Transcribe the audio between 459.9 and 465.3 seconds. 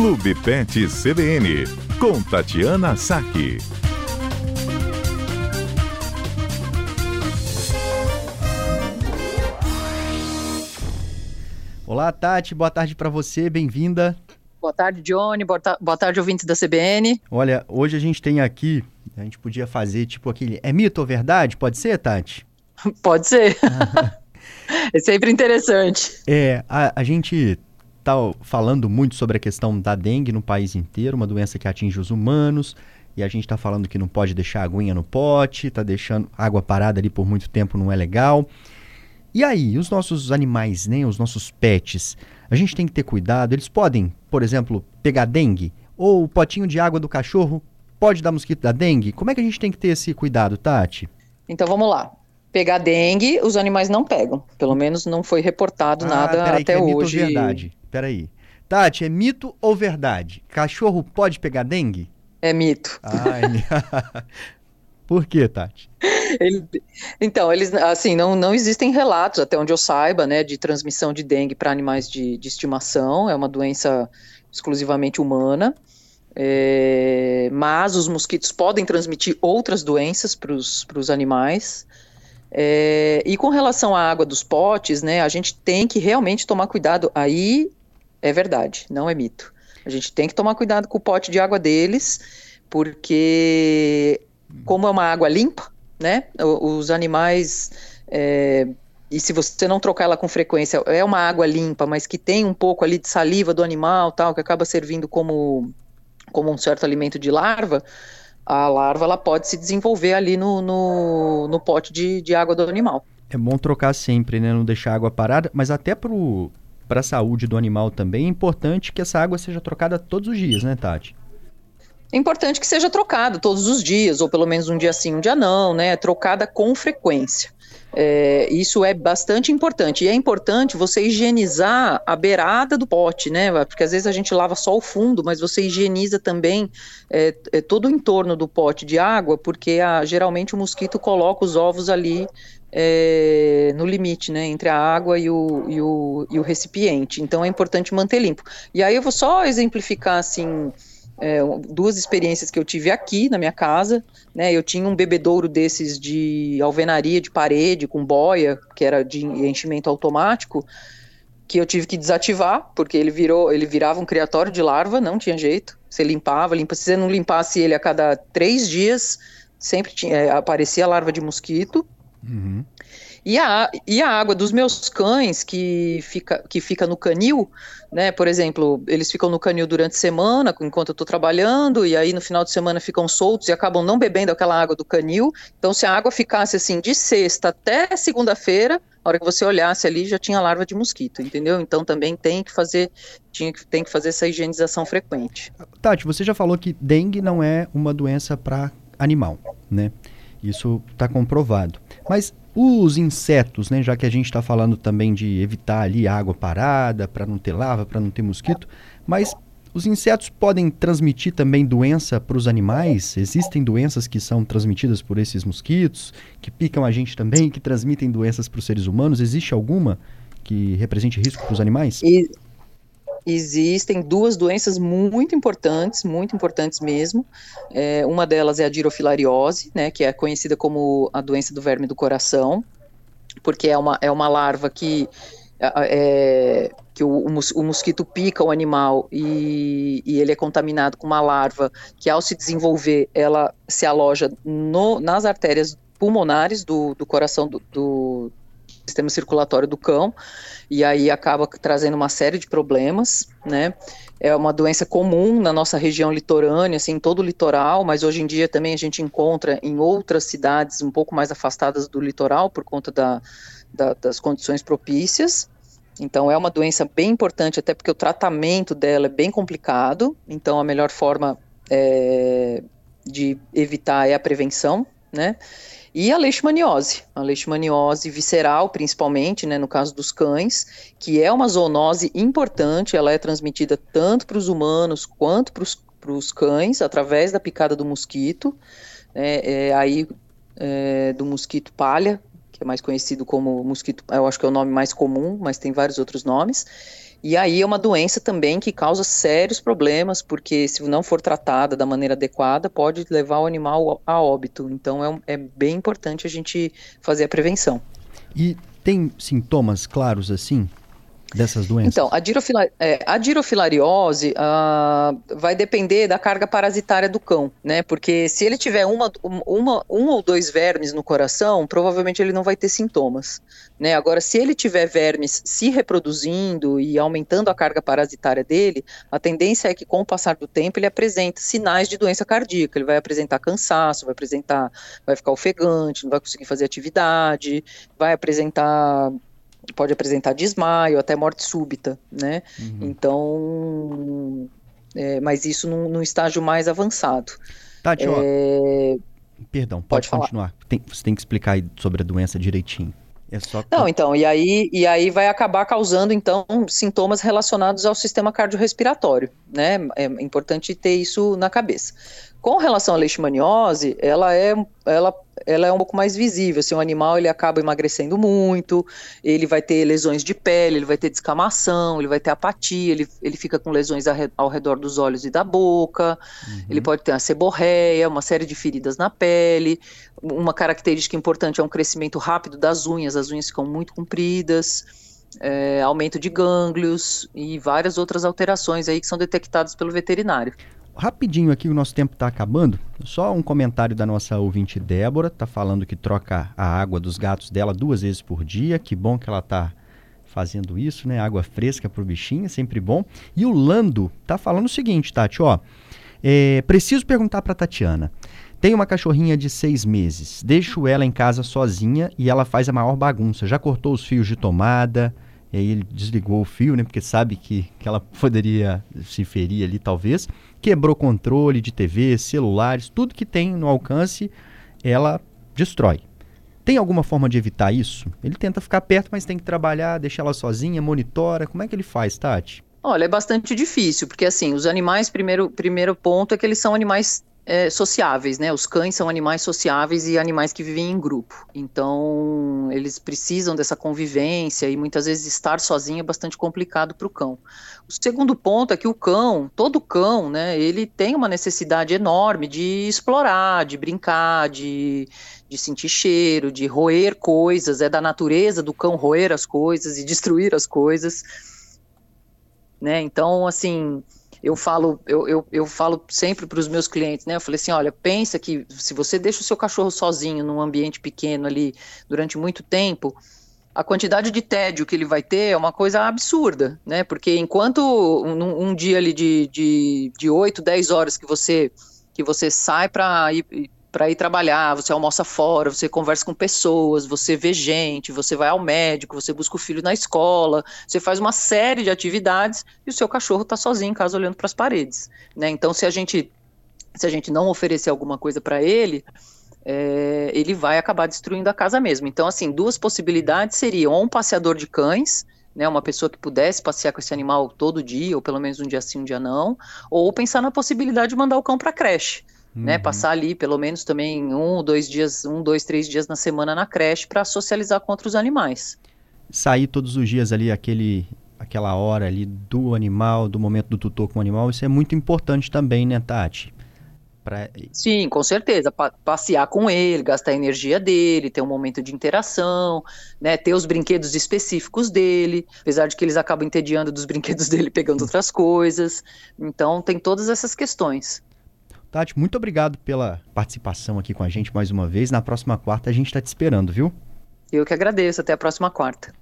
e destruir as coisas. Né? Então, assim, eu falo, eu,